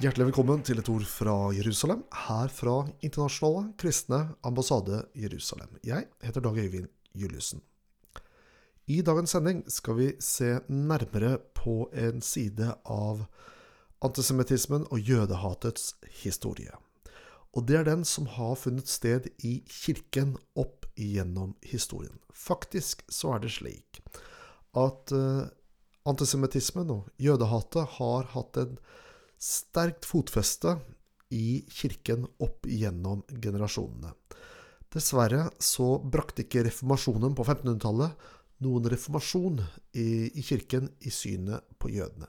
Hjertelig 0.00 0.30
velkommen 0.30 0.62
til 0.64 0.78
et 0.80 0.88
ord 0.88 1.02
fra 1.04 1.32
Jerusalem, 1.52 2.06
her 2.24 2.48
fra 2.56 2.86
Internasjonale 3.04 3.74
kristne 3.76 4.20
ambassade 4.48 5.02
Jerusalem. 5.12 5.74
Jeg 5.84 6.06
heter 6.24 6.40
Dag 6.40 6.56
Øyvind 6.56 6.86
Juliussen. 7.12 7.60
I 8.88 9.02
dagens 9.04 9.34
sending 9.34 9.60
skal 9.68 9.98
vi 9.98 10.06
se 10.24 10.54
nærmere 10.72 11.34
på 11.52 11.90
en 11.92 12.22
side 12.24 12.70
av 12.88 13.26
antisemittismen 14.00 14.86
og 14.88 15.04
jødehatets 15.04 15.92
historie. 16.22 16.72
Og 17.52 17.68
det 17.68 17.76
er 17.82 17.84
den 17.90 18.06
som 18.08 18.30
har 18.38 18.56
funnet 18.56 18.88
sted 18.88 19.28
i 19.44 19.58
kirken 19.68 20.38
opp 20.56 20.88
igjennom 20.96 21.52
historien. 21.60 22.16
Faktisk 22.32 23.04
så 23.12 23.34
er 23.36 23.44
det 23.44 23.52
slik 23.52 24.00
at 24.72 25.12
uh, 25.12 25.44
antisemittismen 26.08 26.88
og 26.96 27.12
jødehatet 27.20 27.98
har 28.00 28.32
hatt 28.32 28.64
en 28.64 28.80
sterkt 29.40 30.04
fotfeste 30.04 30.76
i 31.32 31.62
kirken 31.70 32.26
opp 32.42 32.66
igjennom 32.66 33.22
generasjonene. 33.30 34.12
Dessverre 34.90 35.46
så 35.62 35.94
brakte 36.02 36.44
ikke 36.44 36.64
reformasjonen 36.66 37.36
på 37.38 37.46
1500-tallet 37.46 38.28
noen 38.66 38.88
reformasjon 38.92 39.60
i, 39.96 40.28
i, 40.34 40.42
kirken 40.44 40.90
i 41.06 41.12
synet 41.14 41.64
på 41.80 41.92
jødene. 41.94 42.26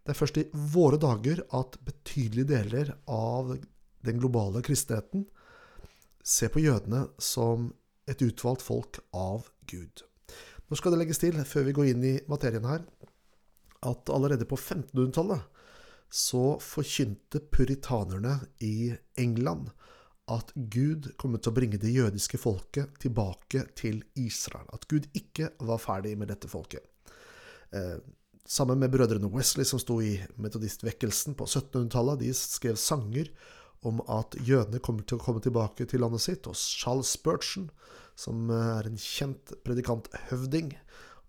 Det 0.00 0.14
er 0.14 0.16
først 0.16 0.38
i 0.40 0.46
våre 0.72 0.96
dager 1.00 1.42
at 1.58 1.76
betydelige 1.84 2.48
deler 2.54 2.94
av 3.12 3.52
den 4.06 4.22
globale 4.22 4.62
kristenheten 4.64 5.26
ser 6.24 6.52
på 6.54 6.62
jødene 6.62 7.08
som 7.20 7.68
et 8.08 8.22
utvalgt 8.24 8.64
folk 8.64 9.02
av 9.12 9.50
Gud. 9.68 10.06
Nå 10.68 10.78
skal 10.78 10.94
det 10.94 11.02
legges 11.02 11.20
til, 11.20 11.36
før 11.44 11.66
vi 11.66 11.74
går 11.76 11.90
inn 11.90 12.06
i 12.06 12.16
materien 12.30 12.64
her, 12.68 12.84
at 13.84 14.10
allerede 14.12 14.48
på 14.48 14.56
1500-tallet 14.56 15.57
så 16.10 16.56
forkynte 16.62 17.40
puritanerne 17.52 18.38
i 18.64 18.94
England 19.20 19.70
at 20.28 20.52
Gud 20.54 21.10
kommer 21.20 21.40
til 21.40 21.52
å 21.52 21.56
bringe 21.56 21.80
det 21.80 21.92
jødiske 21.92 22.40
folket 22.40 22.98
tilbake 23.00 23.64
til 23.78 24.02
Israel. 24.20 24.66
At 24.76 24.84
Gud 24.88 25.08
ikke 25.16 25.52
var 25.64 25.80
ferdig 25.80 26.14
med 26.20 26.28
dette 26.32 26.50
folket. 26.50 26.84
Eh, 27.72 27.96
sammen 28.48 28.80
med 28.80 28.92
brødrene 28.92 29.30
Wesley, 29.32 29.64
som 29.68 29.80
sto 29.80 29.98
i 30.04 30.18
metodistvekkelsen 30.40 31.36
på 31.36 31.48
1700-tallet, 31.48 32.20
de 32.20 32.34
skrev 32.36 32.76
sanger 32.80 33.32
om 33.86 34.02
at 34.10 34.36
jødene 34.44 34.82
kommer 34.84 35.06
til 35.06 35.18
å 35.18 35.22
komme 35.22 35.42
tilbake 35.44 35.86
til 35.88 36.02
landet 36.04 36.24
sitt. 36.24 36.48
Og 36.50 36.56
Charles 36.56 37.14
Spurgeon, 37.16 37.68
som 38.18 38.50
er 38.52 38.88
en 38.88 39.00
kjent 39.00 39.54
predikanthøvding, 39.64 40.74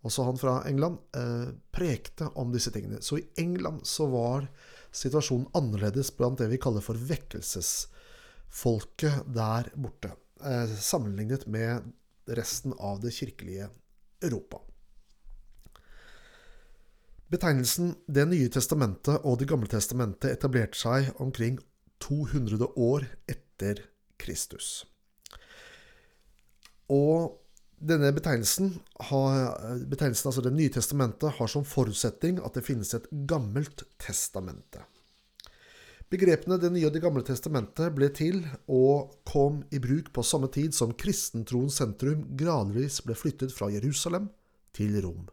også 0.05 0.23
han 0.23 0.37
fra 0.39 0.63
England, 0.67 0.97
eh, 1.15 1.47
prekte 1.75 2.27
om 2.39 2.51
disse 2.53 2.71
tingene. 2.71 3.01
Så 3.01 3.17
i 3.19 3.27
England 3.37 3.87
så 3.87 4.05
var 4.07 4.47
situasjonen 4.95 5.47
annerledes 5.53 6.17
blant 6.17 6.37
det 6.39 6.47
vi 6.51 6.57
kaller 6.61 6.81
for 6.81 6.93
vekkelsesfolket 6.95 9.33
der 9.35 9.63
borte, 9.75 10.11
eh, 10.43 10.75
sammenlignet 10.75 11.47
med 11.47 11.81
resten 12.27 12.73
av 12.79 13.01
det 13.01 13.13
kirkelige 13.13 13.69
Europa. 14.21 14.57
Betegnelsen 17.29 17.95
Det 18.07 18.25
nye 18.25 18.49
testamentet 18.49 19.21
og 19.23 19.39
Det 19.39 19.47
gamle 19.47 19.67
testamentet 19.67 20.31
etablerte 20.31 20.77
seg 20.77 21.21
omkring 21.21 21.59
200 21.99 22.67
år 22.75 23.05
etter 23.27 23.75
Kristus. 24.17 24.85
Og 26.89 27.37
denne 27.79 28.11
betegnelsen, 28.15 28.73
betegnelsen, 28.99 30.29
altså 30.29 30.43
Det 30.43 30.53
nye 30.53 30.71
testamentet, 30.73 31.31
har 31.37 31.47
som 31.47 31.65
forutsetning 31.65 32.39
at 32.43 32.55
det 32.57 32.65
finnes 32.67 32.93
et 32.93 33.07
gammelt 33.29 33.85
testamente. 34.01 34.83
Begrepene 36.09 36.57
Det 36.57 36.71
nye 36.73 36.87
og 36.87 36.93
Det 36.93 37.03
gamle 37.03 37.23
testamentet 37.23 37.93
ble 37.95 38.09
til 38.09 38.41
og 38.67 39.13
kom 39.29 39.61
i 39.71 39.79
bruk 39.79 40.11
på 40.13 40.23
samme 40.25 40.49
tid 40.51 40.73
som 40.73 40.95
kristentroens 40.97 41.77
sentrum 41.79 42.25
gradvis 42.35 43.01
ble 43.05 43.15
flyttet 43.15 43.53
fra 43.53 43.69
Jerusalem 43.69 44.29
til 44.73 44.97
Rom. 45.05 45.27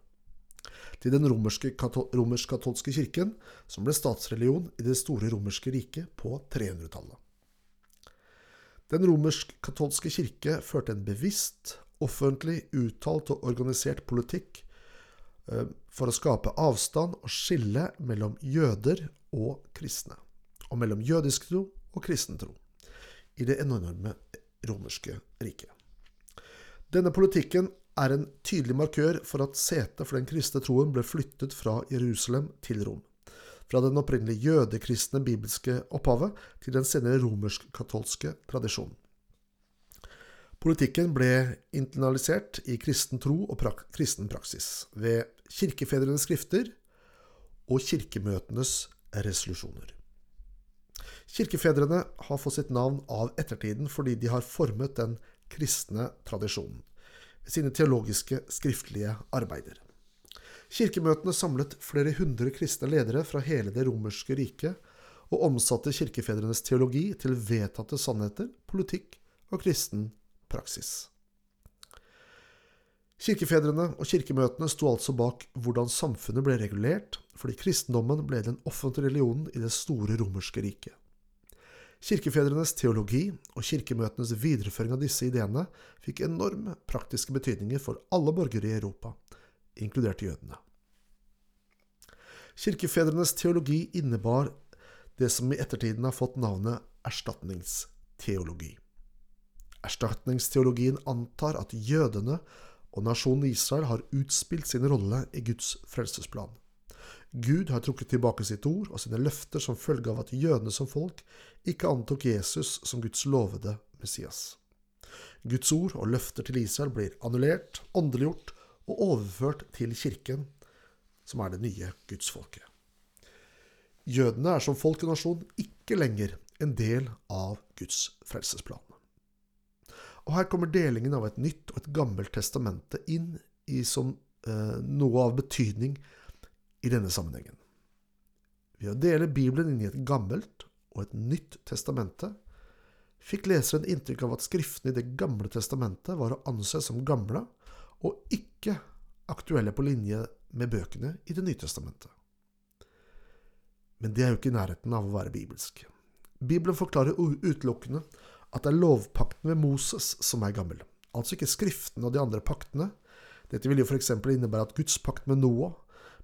Til 1.00 1.12
den 1.12 1.26
romersk-katolske 1.28 2.92
kirken, 2.92 3.34
som 3.68 3.84
ble 3.84 3.94
statsreligion 3.96 4.70
i 4.78 4.84
det 4.84 4.96
store 4.96 5.28
romerske 5.32 5.72
riket 5.72 6.12
på 6.16 6.38
300-tallet. 6.52 7.16
Den 8.92 9.02
romersk-katolske 9.08 10.12
kirke 10.12 10.60
førte 10.62 10.94
en 10.94 11.04
bevisst 11.04 11.78
offentlig, 12.04 12.66
uttalt 12.76 13.32
og 13.34 13.44
organisert 13.48 14.04
politikk 14.08 14.62
eh, 15.52 15.68
for 15.88 16.10
å 16.10 16.14
skape 16.14 16.54
avstand 16.60 17.16
og 17.22 17.32
skille 17.32 17.88
mellom 17.98 18.36
jøder 18.42 19.06
og 19.36 19.64
kristne, 19.76 20.16
og 20.70 20.80
mellom 20.82 21.02
jødisk 21.04 21.48
tro 21.50 21.64
og 21.66 22.04
kristen 22.04 22.38
tro, 22.40 22.52
i 23.36 23.48
det 23.48 23.58
enorme 23.62 24.14
romerske 24.66 25.18
riket. 25.42 25.70
Denne 26.92 27.12
politikken 27.12 27.68
er 27.96 28.12
en 28.12 28.26
tydelig 28.44 28.76
markør 28.76 29.18
for 29.24 29.44
at 29.44 29.58
setet 29.58 30.04
for 30.04 30.18
den 30.18 30.28
kristne 30.28 30.60
troen 30.64 30.92
ble 30.94 31.04
flyttet 31.06 31.56
fra 31.56 31.80
Jerusalem 31.90 32.50
til 32.64 32.84
Rom. 32.86 33.00
Fra 33.66 33.80
den 33.82 33.98
opprinnelige 33.98 34.52
jødekristne 34.52 35.22
bibelske 35.26 35.80
opphavet 35.96 36.36
til 36.62 36.76
den 36.76 36.86
senere 36.86 37.18
romersk-katolske 37.24 38.36
tradisjonen. 38.46 38.94
Politikken 40.66 41.12
ble 41.14 41.60
internalisert 41.78 42.58
i 42.66 42.74
kristen 42.82 43.20
tro 43.22 43.36
og 43.44 43.54
prak 43.60 43.84
kristen 43.94 44.26
praksis 44.26 44.88
ved 44.98 45.28
kirkefedrenes 45.46 46.24
skrifter 46.26 46.72
og 47.70 47.84
kirkemøtenes 47.86 48.72
resolusjoner. 49.14 49.92
Kirkefedrene 51.30 52.00
har 52.02 52.42
fått 52.42 52.56
sitt 52.56 52.74
navn 52.74 52.98
av 53.06 53.30
ettertiden 53.38 53.86
fordi 53.86 54.16
de 54.18 54.32
har 54.34 54.42
formet 54.42 54.98
den 54.98 55.14
kristne 55.54 56.08
tradisjonen 56.26 56.82
ved 57.46 57.54
sine 57.60 57.70
teologiske, 57.70 58.42
skriftlige 58.50 59.14
arbeider. 59.38 59.78
Kirkemøtene 60.66 61.38
samlet 61.44 61.78
flere 61.78 62.18
hundre 62.18 62.50
kristne 62.50 62.90
ledere 62.90 63.22
fra 63.22 63.38
hele 63.52 63.70
det 63.70 63.86
romerske 63.86 64.34
riket 64.34 64.74
og 65.30 65.46
omsatte 65.46 65.94
kirkefedrenes 65.94 66.66
teologi 66.66 67.12
til 67.14 67.38
vedtatte 67.38 68.02
sannheter, 68.02 68.50
politikk 68.66 69.20
og 69.54 69.62
kristen 69.62 70.08
praksis. 70.52 71.08
Kirkefedrene 73.16 73.88
og 73.96 74.04
kirkemøtene 74.04 74.68
sto 74.68 74.90
altså 74.90 75.14
bak 75.16 75.46
hvordan 75.56 75.88
samfunnet 75.88 76.44
ble 76.44 76.58
regulert, 76.60 77.16
fordi 77.36 77.56
kristendommen 77.56 78.26
ble 78.28 78.42
den 78.44 78.58
offentlige 78.68 79.08
religionen 79.08 79.48
i 79.54 79.62
det 79.62 79.72
store 79.72 80.18
romerske 80.20 80.60
riket. 80.64 80.92
Kirkefedrenes 82.06 82.74
teologi 82.76 83.30
og 83.56 83.64
kirkemøtenes 83.64 84.34
videreføring 84.36 84.92
av 84.94 85.00
disse 85.00 85.26
ideene 85.30 85.64
fikk 86.04 86.22
enorme 86.26 86.76
praktiske 86.86 87.32
betydninger 87.32 87.80
for 87.82 88.04
alle 88.12 88.34
borgere 88.36 88.68
i 88.68 88.76
Europa, 88.76 89.14
inkludert 89.80 90.22
jødene. 90.22 90.60
Kirkefedrenes 92.56 93.32
teologi 93.36 93.86
innebar 93.96 94.52
det 95.16 95.32
som 95.32 95.52
i 95.52 95.60
ettertiden 95.60 96.04
har 96.04 96.14
fått 96.14 96.36
navnet 96.40 96.84
erstatningsteologi. 97.08 98.76
Erstatningsteologien 99.86 100.98
antar 101.06 101.58
at 101.60 101.72
jødene 101.72 102.40
og 102.96 103.04
nasjonen 103.04 103.48
Israel 103.50 103.88
har 103.90 104.04
utspilt 104.16 104.68
sin 104.68 104.86
rolle 104.88 105.24
i 105.36 105.42
Guds 105.44 105.76
frelsesplan. 105.88 106.52
Gud 107.36 107.70
har 107.70 107.82
trukket 107.84 108.14
tilbake 108.14 108.46
sitt 108.48 108.64
ord 108.66 108.88
og 108.88 109.00
sine 109.02 109.20
løfter 109.20 109.60
som 109.60 109.76
følge 109.76 110.12
av 110.12 110.22
at 110.22 110.32
jødene 110.32 110.72
som 110.72 110.88
folk 110.88 111.20
ikke 111.68 111.90
antok 111.90 112.24
Jesus 112.24 112.78
som 112.86 113.02
Guds 113.04 113.26
lovede 113.28 113.76
Messias. 114.00 114.56
Guds 115.44 115.72
ord 115.76 115.96
og 116.00 116.08
løfter 116.14 116.46
til 116.46 116.58
Israel 116.62 116.92
blir 116.94 117.14
annullert, 117.24 117.82
åndeliggjort 117.94 118.54
og 118.86 119.02
overført 119.10 119.66
til 119.76 119.92
kirken, 119.94 120.46
som 121.26 121.42
er 121.42 121.54
det 121.54 121.62
nye 121.62 121.92
gudsfolket. 122.08 122.64
Jødene 124.06 124.56
er 124.56 124.62
som 124.62 124.78
folk 124.78 125.02
og 125.02 125.12
nasjon 125.12 125.46
ikke 125.60 125.98
lenger 125.98 126.36
en 126.62 126.74
del 126.78 127.10
av 127.28 127.58
Guds 127.78 128.16
frelsesplan. 128.26 128.85
Og 130.26 130.34
her 130.34 130.48
kommer 130.50 130.70
delingen 130.72 131.14
av 131.14 131.26
et 131.28 131.36
nytt 131.38 131.70
og 131.72 131.80
et 131.80 131.92
gammelt 131.94 132.32
testamente 132.34 133.00
inn 133.12 133.36
i 133.70 133.82
som 133.86 134.10
eh, 134.46 134.78
noe 134.82 135.26
av 135.28 135.36
betydning 135.38 135.94
i 136.82 136.90
denne 136.90 137.10
sammenhengen. 137.10 137.54
Ved 138.80 138.92
å 138.92 138.98
dele 139.00 139.30
Bibelen 139.30 139.72
inn 139.72 139.84
i 139.84 139.88
et 139.88 140.02
gammelt 140.06 140.66
og 140.96 141.06
et 141.06 141.14
nytt 141.14 141.60
testamente 141.68 142.32
fikk 143.26 143.48
leseren 143.50 143.86
inntrykk 143.88 144.26
av 144.26 144.36
at 144.36 144.44
skriftene 144.44 144.92
i 144.92 144.96
Det 144.96 145.16
gamle 145.18 145.48
testamentet 145.52 146.18
var 146.18 146.34
å 146.34 146.42
anse 146.50 146.82
som 146.84 147.04
gamle 147.06 147.42
og 148.06 148.34
ikke 148.34 148.76
aktuelle 149.32 149.72
på 149.74 149.86
linje 149.86 150.20
med 150.58 150.70
bøkene 150.70 151.16
i 151.26 151.34
Det 151.34 151.42
nye 151.42 151.58
testamentet. 151.58 152.10
Men 153.98 154.12
det 154.14 154.24
er 154.24 154.34
jo 154.34 154.40
ikke 154.40 154.52
i 154.52 154.58
nærheten 154.58 154.94
av 154.94 155.06
å 155.08 155.14
være 155.14 155.32
bibelsk. 155.32 155.86
Bibelen 156.38 156.76
forklarer 156.76 157.16
utelukkende 157.16 158.02
at 158.56 158.64
det 158.64 158.72
er 158.72 158.78
lovpakten 158.80 159.50
ved 159.50 159.60
Moses 159.60 160.14
som 160.24 160.44
er 160.46 160.54
gammel, 160.56 160.80
altså 161.16 161.36
ikke 161.36 161.48
Skriftene 161.50 162.08
og 162.08 162.14
de 162.14 162.22
andre 162.22 162.40
paktene. 162.40 162.90
Dette 163.52 163.68
vil 163.68 163.82
jo 163.82 163.86
f.eks. 163.86 164.14
innebære 164.16 164.70
at 164.70 164.76
Guds 164.78 164.96
pakt 165.04 165.28
med 165.30 165.42
Noah, 165.42 165.74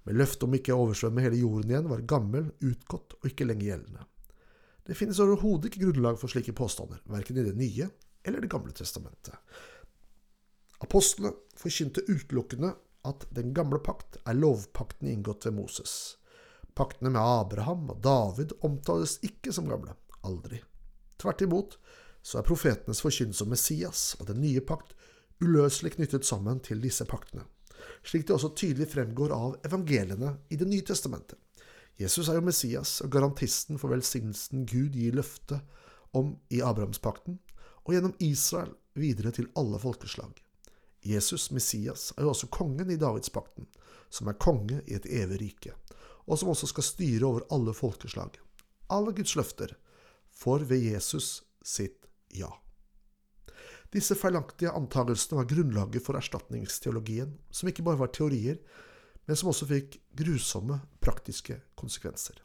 med 0.03 0.17
løfte 0.19 0.47
om 0.47 0.55
ikke 0.57 0.73
å 0.75 0.87
oversvømme 0.87 1.23
hele 1.23 1.39
jorden 1.39 1.71
igjen, 1.71 1.91
var 1.91 2.01
gammel, 2.09 2.49
utgått 2.59 3.15
og 3.21 3.29
ikke 3.29 3.47
lenger 3.47 3.69
gjeldende. 3.69 4.07
Det 4.83 4.97
finnes 4.99 5.21
overhodet 5.23 5.69
ikke 5.69 5.85
grunnlag 5.85 6.17
for 6.19 6.31
slike 6.31 6.55
påstander, 6.57 6.99
verken 7.07 7.39
i 7.39 7.45
Det 7.45 7.55
nye 7.55 7.87
eller 8.23 8.43
Det 8.43 8.49
gamle 8.51 8.73
testamentet. 8.75 9.35
Apostlene 10.83 11.31
forkynte 11.55 12.03
utelukkende 12.09 12.73
at 13.07 13.23
den 13.35 13.53
gamle 13.55 13.79
pakt 13.83 14.17
er 14.27 14.35
lovpakten 14.35 15.07
inngått 15.11 15.47
ved 15.47 15.55
Moses. 15.55 16.17
Paktene 16.75 17.13
med 17.13 17.21
Abraham 17.21 17.89
og 17.93 18.01
David 18.03 18.55
omtales 18.65 19.19
ikke 19.23 19.53
som 19.55 19.67
gamle. 19.69 19.95
Aldri. 20.23 20.59
Tvert 21.19 21.43
imot 21.45 21.77
så 22.23 22.39
er 22.39 22.47
profetenes 22.47 23.03
forkynnelse 23.03 23.43
om 23.43 23.51
Messias 23.51 24.03
og 24.19 24.29
den 24.29 24.41
nye 24.41 24.63
pakt 24.63 24.95
uløselig 25.43 25.97
knyttet 25.97 26.25
sammen 26.25 26.61
til 26.63 26.81
disse 26.83 27.05
paktene, 27.09 27.43
slik 28.07 28.27
det 28.27 28.37
også 28.37 28.53
tydelig 28.55 28.87
fremgår 28.93 29.33
av 29.35 29.57
evangeliene 29.67 30.37
i 30.49 30.59
Det 30.59 30.67
nye 30.67 30.85
testamentet. 30.87 31.37
Jesus 31.99 32.29
er 32.29 32.39
jo 32.39 32.45
Messias 32.47 33.01
og 33.05 33.11
garantisten 33.11 33.77
for 33.77 33.93
velsignelsen 33.93 34.65
Gud 34.65 34.95
gir 34.97 35.13
løfte 35.13 35.59
om 36.13 36.37
i 36.49 36.61
Abrahamspakten, 36.61 37.37
og 37.83 37.93
gjennom 37.93 38.15
Israel 38.23 38.71
videre 38.95 39.33
til 39.35 39.49
alle 39.59 39.79
folkeslag. 39.79 40.31
Jesus, 41.03 41.51
Messias, 41.51 42.13
er 42.17 42.23
jo 42.23 42.31
også 42.31 42.47
kongen 42.47 42.89
i 42.89 42.97
Davidspakten, 42.97 43.67
som 44.09 44.29
er 44.29 44.39
konge 44.39 44.79
i 44.87 44.95
et 44.95 45.05
evig 45.09 45.41
rike, 45.41 45.73
og 46.25 46.39
som 46.39 46.53
også 46.53 46.69
skal 46.71 46.87
styre 46.87 47.27
over 47.27 47.47
alle 47.51 47.73
folkeslag. 47.75 48.39
Alle 48.89 49.11
Guds 49.11 49.35
løfter 49.35 49.75
får 50.31 50.69
ved 50.69 50.85
Jesus 50.93 51.43
sitt 51.63 52.02
ja. 52.37 52.49
Disse 53.93 54.17
feilaktige 54.17 54.73
antagelsene 54.73 55.37
var 55.41 55.49
grunnlaget 55.49 56.01
for 56.05 56.17
erstatningsteologien, 56.17 57.35
som 57.53 57.69
ikke 57.69 57.85
bare 57.85 57.99
var 57.99 58.13
teorier, 58.15 58.57
men 59.27 59.37
som 59.37 59.51
også 59.51 59.67
fikk 59.69 59.99
grusomme 60.17 60.79
praktiske 61.03 61.59
konsekvenser. 61.79 62.41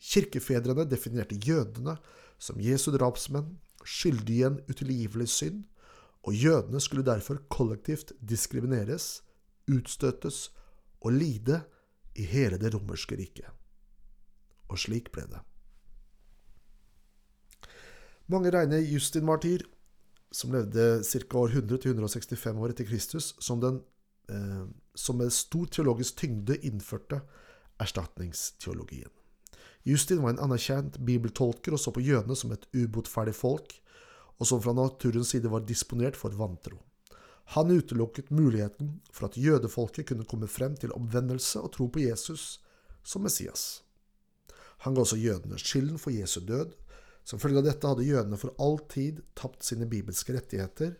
Kirkefedrene 0.00 0.86
definerte 0.88 1.36
jødene 1.42 1.96
som 2.38 2.60
Jesu 2.62 2.90
drapsmenn, 2.94 3.56
skyldige 3.84 4.44
i 4.44 4.46
en 4.46 4.60
utilgivelig 4.70 5.28
synd, 5.32 5.64
og 6.24 6.36
jødene 6.38 6.80
skulle 6.80 7.04
derfor 7.04 7.42
kollektivt 7.52 8.14
diskrimineres, 8.20 9.22
utstøtes 9.68 10.48
og 11.04 11.12
lide 11.12 11.60
i 12.16 12.24
hele 12.24 12.58
det 12.60 12.72
romerske 12.74 13.18
riket. 13.18 13.50
Og 14.70 14.80
slik 14.80 15.10
ble 15.12 15.26
det. 15.28 15.42
Mange 18.26 18.50
regner 18.50 18.78
Justin 18.78 19.24
Martyr, 19.24 19.66
som 20.30 20.52
levde 20.52 21.02
ca. 21.04 21.38
år 21.38 21.48
100-165 21.48 22.60
år 22.60 22.72
etter 22.72 22.88
Kristus, 22.88 23.34
som 23.38 23.60
den 23.60 23.82
eh, 24.32 24.64
som 24.94 25.18
med 25.20 25.32
stor 25.32 25.66
teologisk 25.66 26.16
tyngde 26.22 26.56
innførte 26.64 27.20
erstatningsteologien. 27.82 29.10
Justin 29.84 30.22
var 30.22 30.32
en 30.32 30.40
anerkjent 30.46 30.96
bibeltolker 31.04 31.76
og 31.76 31.80
så 31.80 31.92
på 31.92 32.00
jødene 32.00 32.36
som 32.36 32.54
et 32.54 32.64
ubotferdig 32.72 33.34
folk, 33.36 33.76
og 34.40 34.48
som 34.48 34.62
fra 34.62 34.72
naturens 34.72 35.34
side 35.34 35.50
var 35.52 35.66
disponert 35.68 36.16
for 36.16 36.32
vantro. 36.38 36.80
Han 37.52 37.70
utelukket 37.70 38.30
muligheten 38.32 39.02
for 39.12 39.28
at 39.28 39.36
jødefolket 39.36 40.08
kunne 40.08 40.24
komme 40.24 40.48
frem 40.48 40.76
til 40.80 40.94
omvendelse 40.96 41.60
og 41.60 41.74
tro 41.76 41.90
på 41.92 42.00
Jesus 42.00 42.64
som 43.04 43.22
Messias. 43.22 43.82
Han 44.88 44.94
ga 44.94 45.04
også 45.04 45.20
jødene 45.20 45.58
skylden 45.60 46.00
for 46.00 46.10
Jesu 46.10 46.40
død. 46.40 46.72
Som 47.24 47.40
følge 47.40 47.62
av 47.62 47.66
dette 47.66 47.88
hadde 47.88 48.04
jødene 48.06 48.38
for 48.40 48.52
all 48.60 48.78
tid 48.92 49.22
tapt 49.38 49.64
sine 49.64 49.88
bibelske 49.88 50.36
rettigheter, 50.36 50.94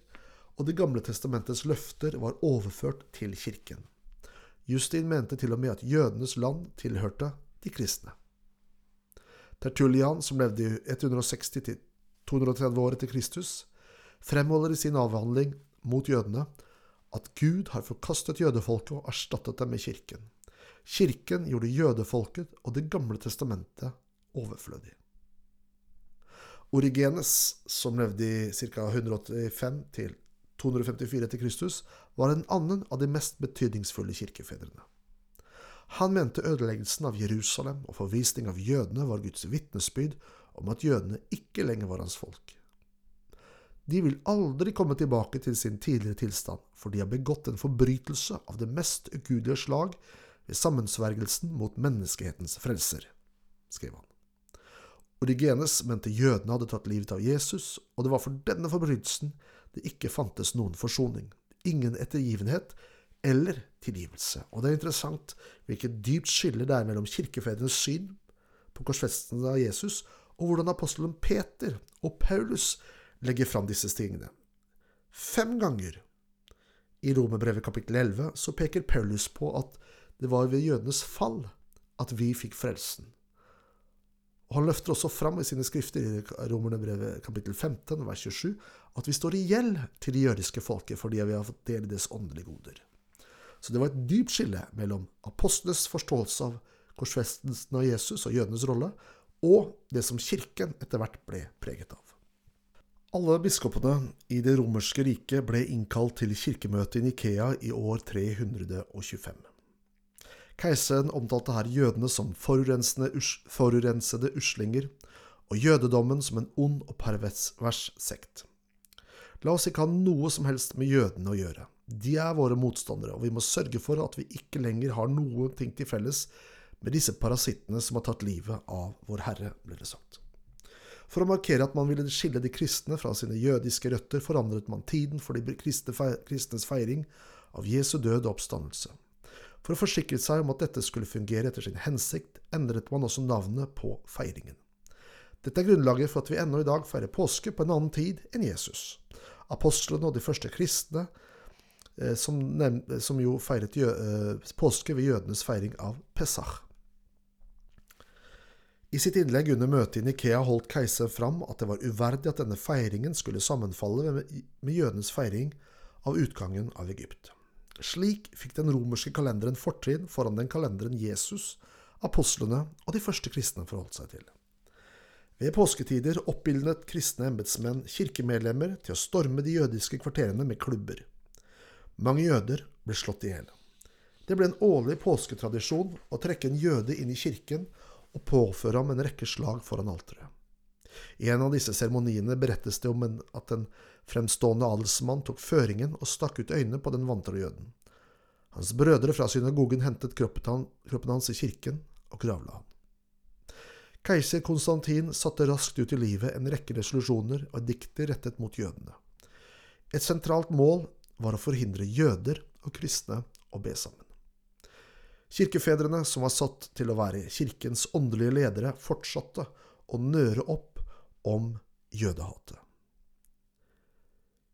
og 0.56 0.66
Det 0.66 0.76
gamle 0.78 1.02
testamentets 1.02 1.64
løfter 1.66 2.16
var 2.22 2.38
overført 2.46 3.02
til 3.12 3.34
kirken. 3.34 3.82
Justin 4.66 5.08
mente 5.08 5.36
til 5.36 5.52
og 5.52 5.60
med 5.60 5.74
at 5.74 5.82
jødenes 5.82 6.36
land 6.36 6.70
tilhørte 6.80 7.32
de 7.64 7.70
kristne. 7.70 8.14
Tertullian, 9.60 10.22
som 10.22 10.38
levde 10.38 10.62
i 10.62 10.78
160 10.86 11.50
230 12.24 12.80
år 12.80 12.96
etter 12.96 13.10
Kristus, 13.10 13.66
fremholder 14.24 14.72
i 14.72 14.80
sin 14.80 14.96
avhandling 14.96 15.54
mot 15.82 16.08
jødene 16.08 16.46
at 17.14 17.30
Gud 17.38 17.68
har 17.74 17.84
forkastet 17.84 18.40
jødefolket 18.40 18.96
og 18.96 19.08
erstattet 19.08 19.58
dem 19.58 19.74
med 19.74 19.84
kirken. 19.84 20.22
Kirken 20.84 21.48
gjorde 21.48 21.70
jødefolket 21.70 22.54
og 22.62 22.74
Det 22.74 22.88
gamle 22.90 23.18
testamentet 23.18 23.92
overflødig. 24.34 24.94
Origenes, 26.74 27.56
som 27.66 27.98
levde 27.98 28.26
i 28.26 28.52
ca. 28.52 28.88
185 28.88 29.76
til 29.94 30.16
254 30.58 31.28
etter 31.28 31.38
Kristus, 31.38 31.82
var 32.18 32.32
en 32.32 32.42
annen 32.50 32.82
av 32.90 32.98
de 32.98 33.06
mest 33.10 33.38
betydningsfulle 33.42 34.14
kirkefedrene. 34.16 34.82
Han 36.00 36.14
mente 36.16 36.42
ødeleggelsen 36.42 37.06
av 37.06 37.18
Jerusalem 37.20 37.84
og 37.86 37.98
forvisning 37.98 38.48
av 38.50 38.58
jødene 38.58 39.06
var 39.06 39.22
Guds 39.22 39.46
vitnesbyrd 39.50 40.16
om 40.58 40.70
at 40.72 40.82
jødene 40.82 41.20
ikke 41.34 41.66
lenger 41.66 41.90
var 41.90 42.02
hans 42.02 42.16
folk. 42.18 42.56
De 43.84 44.00
vil 44.00 44.16
aldri 44.30 44.72
komme 44.72 44.96
tilbake 44.96 45.42
til 45.44 45.56
sin 45.60 45.76
tidligere 45.78 46.18
tilstand, 46.24 46.62
for 46.74 46.90
de 46.90 47.02
har 47.04 47.10
begått 47.10 47.50
en 47.52 47.60
forbrytelse 47.60 48.40
av 48.48 48.58
det 48.58 48.70
mest 48.72 49.12
ugudelige 49.12 49.60
slag 49.66 49.94
ved 50.48 50.58
sammensvergelsen 50.58 51.52
mot 51.52 51.76
menneskehetens 51.76 52.56
frelser, 52.64 53.04
skrev 53.70 53.94
han. 53.98 54.13
Origenes 55.24 55.78
mente 55.88 56.12
jødene 56.12 56.52
hadde 56.54 56.68
tatt 56.70 56.88
livet 56.90 57.12
av 57.14 57.22
Jesus, 57.24 57.78
og 57.96 58.04
det 58.04 58.12
var 58.12 58.22
for 58.22 58.36
denne 58.46 58.70
forbrytelsen 58.70 59.32
det 59.74 59.84
ikke 59.88 60.12
fantes 60.12 60.54
noen 60.54 60.76
forsoning, 60.78 61.30
ingen 61.66 61.96
ettergivenhet 61.98 62.74
eller 63.24 63.58
tilgivelse. 63.84 64.44
Og 64.52 64.62
det 64.62 64.70
er 64.70 64.78
interessant 64.78 65.34
hvilket 65.68 66.00
dypt 66.04 66.30
skille 66.30 66.66
det 66.68 66.76
er 66.76 66.86
mellom 66.88 67.08
kirkefedrenes 67.08 67.76
syn 67.86 68.12
på 68.74 68.84
korsfestelsen 68.86 69.46
av 69.48 69.58
Jesus, 69.60 70.02
og 70.36 70.50
hvordan 70.50 70.70
apostelen 70.72 71.14
Peter 71.22 71.78
og 72.04 72.18
Paulus 72.20 72.74
legger 73.24 73.48
fram 73.48 73.68
disse 73.70 73.88
tingene. 73.94 74.28
Fem 75.14 75.56
ganger 75.62 76.00
i 77.04 77.14
Romerbrevet 77.14 77.64
kapittel 77.64 78.00
11 78.00 78.32
så 78.40 78.54
peker 78.56 78.86
Paulus 78.88 79.28
på 79.30 79.52
at 79.58 79.78
det 80.20 80.30
var 80.30 80.50
ved 80.50 80.64
jødenes 80.64 81.04
fall 81.06 81.44
at 82.02 82.14
vi 82.18 82.32
fikk 82.36 82.56
frelsen. 82.56 83.06
Han 84.54 84.68
løfter 84.68 84.94
også 84.94 85.10
fram 85.10 85.40
i 85.42 85.46
sine 85.46 85.64
skrifter 85.66 86.04
i 86.04 86.48
Romerne 86.50 86.78
brevet 86.78 87.22
kapittel 87.24 87.54
15 87.54 88.04
vers 88.06 88.24
27 88.26 88.52
at 88.94 89.08
vi 89.08 89.14
står 89.16 89.34
i 89.34 89.46
gjeld 89.50 89.78
til 90.02 90.14
det 90.14 90.26
jødiske 90.28 90.62
folket 90.62 91.00
fordi 91.00 91.22
vi 91.22 91.34
har 91.34 91.46
fått 91.46 91.64
del 91.70 91.86
i 91.86 91.90
deres 91.90 92.06
åndelige 92.14 92.46
goder. 92.46 92.78
Så 93.64 93.72
det 93.72 93.80
var 93.80 93.90
et 93.90 94.04
dypt 94.10 94.34
skille 94.34 94.60
mellom 94.76 95.06
apostlenes 95.26 95.86
forståelse 95.90 96.46
av 96.46 96.58
korsfestelsen 97.00 97.78
av 97.80 97.86
Jesus 97.86 98.26
og 98.28 98.34
jødenes 98.36 98.66
rolle, 98.68 98.90
og 99.44 99.72
det 99.92 100.04
som 100.06 100.20
kirken 100.20 100.76
etter 100.80 101.00
hvert 101.00 101.16
ble 101.26 101.40
preget 101.64 101.94
av. 101.96 102.02
Alle 103.14 103.38
biskopene 103.42 104.10
i 104.34 104.40
det 104.44 104.56
romerske 104.58 105.04
riket 105.06 105.46
ble 105.46 105.62
innkalt 105.70 106.18
til 106.20 106.34
kirkemøte 106.34 107.00
i 107.00 107.08
Nikea 107.08 107.52
i 107.62 107.70
år 107.74 108.02
325. 108.10 109.53
Keiseren 110.60 111.10
omtalte 111.10 111.54
her 111.56 111.68
jødene 111.70 112.08
som 112.08 112.32
forurensede 112.38 114.30
uslinger, 114.38 114.88
og 115.52 115.60
jødedommen 115.60 116.22
som 116.24 116.40
en 116.40 116.50
ond 116.56 116.82
og 116.88 116.96
pervers 116.98 117.90
sekt. 118.00 118.44
La 119.44 119.52
oss 119.52 119.68
ikke 119.68 119.84
ha 119.84 119.90
noe 119.90 120.30
som 120.32 120.46
helst 120.48 120.72
med 120.80 120.88
jødene 120.88 121.34
å 121.34 121.36
gjøre. 121.36 121.66
De 121.84 122.16
er 122.16 122.36
våre 122.36 122.56
motstandere, 122.56 123.12
og 123.12 123.26
vi 123.26 123.32
må 123.34 123.42
sørge 123.44 123.80
for 123.82 124.00
at 124.00 124.16
vi 124.16 124.24
ikke 124.38 124.62
lenger 124.64 124.94
har 124.96 125.10
noe 125.12 125.50
ting 125.58 125.74
til 125.76 125.88
felles 125.90 126.24
med 126.80 126.94
disse 126.96 127.12
parasittene 127.20 127.80
som 127.84 127.98
har 127.98 128.06
tatt 128.08 128.24
livet 128.24 128.64
av 128.72 128.94
Vår 129.08 129.24
Herre, 129.26 129.52
ble 129.64 129.76
det 129.76 129.88
sagt. 129.88 130.20
For 131.12 131.24
å 131.24 131.28
markere 131.28 131.66
at 131.66 131.76
man 131.76 131.90
ville 131.90 132.06
skille 132.10 132.40
de 132.42 132.50
kristne 132.52 132.96
fra 133.00 133.12
sine 133.16 133.36
jødiske 133.36 133.92
røtter, 133.92 134.24
forandret 134.24 134.70
man 134.72 134.84
tiden 134.88 135.20
for 135.22 135.36
de 135.36 135.56
kristnes 135.60 136.66
feiring 136.68 137.04
av 137.54 137.68
Jesu 137.68 137.98
død 137.98 138.24
og 138.24 138.32
oppstandelse. 138.34 138.92
For 139.64 139.72
å 139.72 139.80
forsikre 139.80 140.20
seg 140.20 140.42
om 140.42 140.52
at 140.52 140.60
dette 140.60 140.82
skulle 140.84 141.08
fungere 141.08 141.48
etter 141.48 141.64
sin 141.64 141.80
hensikt, 141.80 142.42
endret 142.52 142.90
man 142.92 143.06
også 143.06 143.24
navnet 143.24 143.72
på 143.78 143.96
feiringen. 144.10 144.58
Dette 145.44 145.60
er 145.60 145.68
grunnlaget 145.68 146.12
for 146.12 146.24
at 146.24 146.32
vi 146.32 146.40
ennå 146.40 146.60
i 146.60 146.68
dag 146.68 146.86
feirer 146.88 147.12
påske 147.12 147.52
på 147.52 147.64
en 147.64 147.72
annen 147.72 147.92
tid 147.92 148.22
enn 148.36 148.44
Jesus. 148.44 148.98
Apostlene 149.52 150.08
og 150.08 150.16
de 150.16 150.22
første 150.24 150.48
kristne, 150.52 151.06
eh, 152.00 152.14
som, 152.16 153.20
jo 153.20 153.34
feiret 153.40 153.76
eh, 153.76 154.52
påske 154.60 154.96
ved 154.96 155.08
jødenes 155.10 155.44
feiring 155.44 155.76
av 155.80 155.98
Pesach. 156.16 156.62
I 158.94 159.00
sitt 159.02 159.16
innlegg 159.18 159.48
under 159.50 159.66
møtet 159.66 160.00
i 160.00 160.06
Nikea 160.06 160.38
holdt 160.46 160.68
keiseren 160.70 161.10
fram 161.10 161.40
at 161.48 161.58
det 161.58 161.66
var 161.66 161.82
uverdig 161.82 162.30
at 162.30 162.44
denne 162.44 162.56
feiringen 162.60 163.16
skulle 163.18 163.42
sammenfalle 163.42 164.20
med 164.22 164.70
jødenes 164.70 165.10
feiring 165.10 165.50
av 166.06 166.20
utgangen 166.20 166.70
av 166.78 166.92
Egypt. 166.94 167.33
Slik 167.82 168.28
fikk 168.38 168.54
den 168.58 168.70
romerske 168.70 169.10
kalenderen 169.14 169.58
fortrinn 169.58 170.06
foran 170.10 170.36
den 170.38 170.50
kalenderen 170.50 170.94
Jesus, 170.98 171.56
apostlene 172.06 172.66
og 172.84 172.94
de 172.94 173.02
første 173.02 173.32
kristne 173.32 173.66
forholdt 173.66 173.98
seg 173.98 174.12
til. 174.12 174.24
Ved 175.42 175.50
påsketider 175.56 176.20
oppildnet 176.30 176.84
kristne 176.86 177.26
embetsmenn 177.32 177.82
kirkemedlemmer 177.90 178.76
til 178.86 178.94
å 178.94 179.00
storme 179.00 179.42
de 179.42 179.56
jødiske 179.56 179.98
kvarterene 180.04 180.46
med 180.46 180.60
klubber. 180.62 181.00
Mange 181.96 182.28
jøder 182.28 182.62
ble 182.86 182.94
slått 182.98 183.26
i 183.26 183.32
hjel. 183.32 183.48
Det 184.24 184.38
ble 184.38 184.48
en 184.48 184.60
årlig 184.64 184.96
påsketradisjon 185.02 185.98
å 186.14 186.20
trekke 186.22 186.48
en 186.48 186.60
jøde 186.60 186.94
inn 186.96 187.10
i 187.10 187.18
kirken 187.18 187.66
og 188.14 188.22
påføre 188.30 188.80
ham 188.80 188.94
en 188.94 189.02
rekke 189.04 189.26
slag 189.28 189.60
foran 189.66 189.90
alteret. 189.92 190.30
I 191.18 191.30
en 191.34 191.46
av 191.46 191.54
disse 191.54 191.74
seremoniene 191.76 192.36
berettes 192.40 192.80
det 192.82 192.90
om 192.90 193.02
en, 193.06 193.20
at 193.34 193.54
en 193.54 193.66
fremstående 194.10 194.68
adelsmann 194.68 195.24
tok 195.24 195.40
føringen 195.40 195.96
og 196.00 196.08
stakk 196.08 196.42
ut 196.42 196.52
øynene 196.54 196.80
på 196.82 196.92
den 196.94 197.06
vantro 197.08 197.36
jøden. 197.38 197.72
Hans 198.54 198.72
brødre 198.78 199.12
fra 199.16 199.26
synagogen 199.28 199.82
hentet 199.82 200.14
kroppen, 200.14 200.68
hans 201.10 201.30
i 201.30 201.34
kirken 201.34 201.80
og 202.14 202.20
gravla 202.22 202.60
han. 202.60 202.66
Keiser 204.04 204.42
Konstantin 204.44 205.14
satte 205.16 205.46
raskt 205.48 205.78
ut 205.78 205.92
i 205.92 205.96
livet 205.96 206.36
en 206.36 206.50
rekke 206.52 206.76
resolusjoner 206.76 207.46
og 207.50 207.64
dikter 207.64 208.10
rettet 208.12 208.38
mot 208.38 208.52
jødene. 208.58 208.92
Et 209.94 210.02
sentralt 210.02 210.50
mål 210.52 210.84
var 211.24 211.36
å 211.36 211.40
forhindre 211.40 211.86
jøder 211.88 212.42
og 212.66 212.74
kristne 212.76 213.22
å 213.54 213.60
be 213.64 213.72
sammen. 213.78 214.04
Kirkefedrene, 215.34 216.04
som 216.04 216.22
var 216.22 216.30
satt 216.30 216.68
til 216.76 216.92
å 216.92 216.98
være 216.98 217.24
kirkens 217.32 217.88
åndelige 217.96 218.36
ledere, 218.36 218.74
fortsatte 218.78 219.48
å 219.88 219.98
nøre 219.98 220.44
opp 220.52 220.73
om 221.24 221.54
jødehatet. 221.94 222.58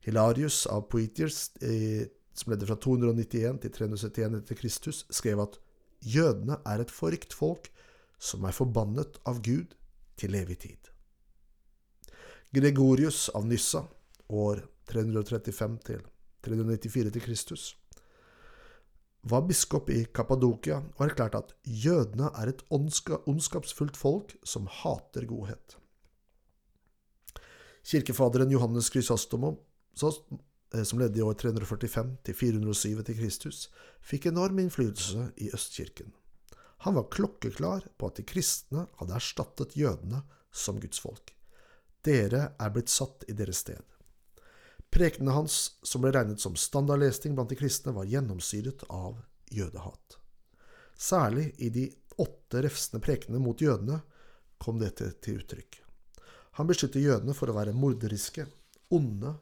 Hilarius 0.00 0.66
av 0.66 0.86
Poitiers, 0.88 1.50
eh, 1.62 2.08
som 2.32 2.52
ledde 2.52 2.66
fra 2.66 2.76
291 2.80 3.60
til 3.60 3.72
371 3.74 4.38
etter 4.38 4.56
Kristus, 4.56 5.04
skrev 5.12 5.42
at 5.44 5.58
jødene 6.00 6.56
er 6.64 6.80
et 6.80 6.94
forrykt 6.94 7.36
folk 7.36 7.68
som 8.20 8.44
er 8.44 8.56
forbannet 8.56 9.18
av 9.28 9.42
Gud 9.44 9.76
til 10.16 10.36
evig 10.38 10.58
tid. 10.64 10.88
Gregorius 12.52 13.28
av 13.34 13.44
Nyssa, 13.46 13.84
år 14.28 14.64
335 14.90 15.76
til 15.86 16.00
394 16.42 17.12
til 17.12 17.22
Kristus, 17.22 17.66
var 19.22 19.44
biskop 19.44 19.90
i 19.92 20.06
Kappadokia 20.16 20.80
og 20.96 21.04
erklærte 21.04 21.42
at 21.44 21.52
jødene 21.64 22.30
er 22.40 22.54
et 22.54 22.64
ondskapsfullt 22.72 23.98
folk 24.00 24.32
som 24.44 24.68
hater 24.80 25.28
godhet. 25.28 25.76
Kirkefaderen 27.82 28.50
Johannes 28.50 28.90
Chrysostomo 28.92 29.56
Eh, 30.74 30.82
som 30.82 30.98
ledde 30.98 31.18
i 31.18 31.22
år 31.22 31.34
345 31.34 32.16
til 32.24 32.34
407 32.34 33.00
etter 33.00 33.16
Kristus, 33.18 33.68
fikk 34.06 34.28
enorm 34.30 34.60
innflytelse 34.62 35.30
i 35.42 35.50
Østkirken. 35.54 36.12
Han 36.86 36.96
var 36.96 37.10
klokkeklar 37.12 37.88
på 37.98 38.08
at 38.08 38.20
de 38.20 38.24
kristne 38.24 38.86
hadde 39.00 39.16
erstattet 39.16 39.76
jødene 39.76 40.22
som 40.52 40.78
gudsfolk. 40.80 41.34
Dere 42.06 42.52
er 42.56 42.70
blitt 42.72 42.92
satt 42.92 43.26
i 43.28 43.36
deres 43.36 43.60
sted. 43.66 43.82
Prekenene 44.90 45.34
hans, 45.34 45.76
som 45.82 46.02
ble 46.02 46.14
regnet 46.14 46.40
som 46.42 46.56
standardlesning 46.56 47.36
blant 47.36 47.50
de 47.52 47.58
kristne, 47.58 47.92
var 47.94 48.08
gjennomsyret 48.08 48.86
av 48.88 49.20
jødehat. 49.50 50.16
Særlig 50.96 51.50
i 51.58 51.68
de 51.74 51.86
åtte 52.20 52.62
refsende 52.64 53.02
prekenene 53.04 53.42
mot 53.42 53.60
jødene 53.60 54.00
kom 54.60 54.80
dette 54.80 55.12
til 55.22 55.42
uttrykk. 55.42 55.82
Han 56.58 56.68
beskytter 56.70 57.02
jødene 57.02 57.34
for 57.36 57.50
å 57.50 57.56
være 57.56 57.76
morderiske, 57.76 58.46
onde, 58.90 59.36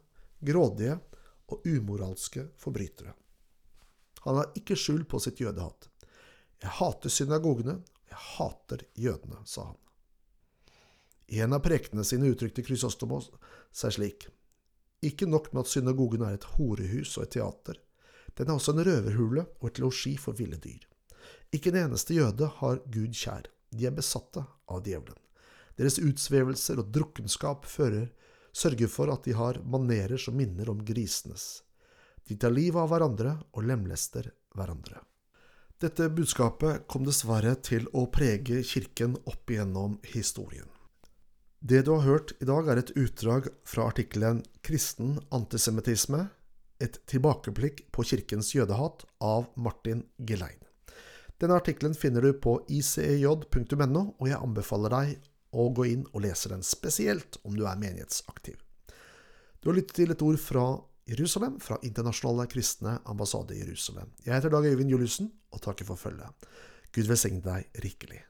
grådige 0.45 0.99
og 1.49 1.65
umoralske 1.67 2.49
forbrytere. 2.61 3.15
Han 4.27 4.41
har 4.41 4.53
ikke 4.59 4.77
skjul 4.77 5.05
på 5.09 5.21
sitt 5.23 5.41
jødehat. 5.41 5.89
Jeg 6.63 6.75
hater 6.81 7.13
synagogene, 7.13 7.79
jeg 8.11 8.23
hater 8.37 8.83
jødene, 8.99 9.41
sa 9.47 9.71
han. 9.71 9.79
I 11.29 11.43
en 11.45 11.55
av 11.57 11.63
prekenene 11.65 12.05
sine 12.09 12.31
uttrykte 12.33 12.65
Krysostomos 12.65 13.29
seg 13.75 13.95
slik. 13.99 14.27
Ikke 15.05 15.29
nok 15.29 15.53
med 15.53 15.67
at 15.67 15.71
synagogen 15.71 16.25
er 16.27 16.39
et 16.39 16.47
horehus 16.57 17.15
og 17.19 17.27
et 17.27 17.37
teater. 17.37 17.79
Den 18.35 18.49
er 18.49 18.57
også 18.57 18.75
en 18.75 18.85
røverhule 18.87 19.45
og 19.61 19.69
et 19.69 19.81
losji 19.83 20.17
for 20.21 20.37
ville 20.39 20.59
dyr. 20.63 20.83
Ikke 21.55 21.71
en 21.73 21.83
eneste 21.85 22.17
jøde 22.17 22.49
har 22.59 22.83
Gud 22.89 23.15
kjær. 23.17 23.47
De 23.71 23.87
er 23.87 23.95
besatte 23.95 24.45
av 24.69 24.83
djevelen. 24.85 25.21
Deres 25.79 26.01
utsvevelser 26.03 26.81
og 26.83 26.91
drukkenskap 26.95 27.67
fører 27.71 28.09
sørger 28.53 28.91
for 28.91 29.13
at 29.13 29.27
de 29.29 29.37
har 29.39 29.61
manerer 29.63 30.19
som 30.19 30.37
minner 30.37 30.71
om 30.73 30.81
grisenes. 30.85 31.63
De 32.27 32.37
tar 32.37 32.53
livet 32.53 32.81
av 32.83 32.91
hverandre 32.91 33.37
og 33.55 33.69
lemlester 33.69 34.33
hverandre. 34.57 35.01
Dette 35.79 36.09
budskapet 36.11 36.89
kom 36.91 37.05
dessverre 37.07 37.55
til 37.63 37.87
å 37.95 38.09
prege 38.11 38.65
kirken 38.67 39.15
opp 39.31 39.51
igjennom 39.51 40.01
historien. 40.11 40.67
Det 41.61 41.85
du 41.87 41.93
har 41.95 42.05
hørt 42.07 42.35
i 42.43 42.47
dag, 42.47 42.69
er 42.69 42.83
et 42.83 42.91
utdrag 42.99 43.49
fra 43.67 43.87
artikkelen 43.91 44.43
'Kristen 44.63 45.19
antisemittisme 45.31 46.29
et 46.83 46.99
tilbakeblikk 47.11 47.89
på 47.95 48.05
kirkens 48.07 48.53
jødehat' 48.55 49.07
av 49.21 49.49
Martin 49.57 50.05
Gelein. 50.19 50.59
Denne 51.39 51.59
artikkelen 51.59 51.95
finner 51.95 52.23
du 52.23 52.33
på 52.35 52.59
icej.no, 52.67 54.03
og 54.19 54.27
jeg 54.27 54.39
anbefaler 54.39 54.95
deg 54.95 55.28
og 55.53 55.75
gå 55.79 55.89
inn 55.93 56.05
og 56.13 56.23
lese 56.25 56.51
den, 56.53 56.65
spesielt 56.67 57.41
om 57.45 57.57
du 57.57 57.65
er 57.67 57.81
menighetsaktiv. 57.81 58.59
Du 59.61 59.71
har 59.71 59.79
lyttet 59.79 59.97
til 59.99 60.13
et 60.15 60.23
ord 60.23 60.39
fra 60.41 60.67
Jerusalem, 61.09 61.57
fra 61.61 61.79
Internasjonale 61.83 62.49
kristne 62.53 62.99
ambassade 63.09 63.57
i 63.57 63.63
Jerusalem. 63.63 64.13
Jeg 64.27 64.35
heter 64.35 64.53
Dag 64.53 64.69
Øyvind 64.69 64.93
Juliussen 64.93 65.33
og 65.51 65.63
takker 65.65 65.89
for 65.89 65.97
følget. 65.97 66.49
Gud 66.93 67.09
velsigne 67.09 67.41
deg 67.45 67.85
rikelig. 67.85 68.28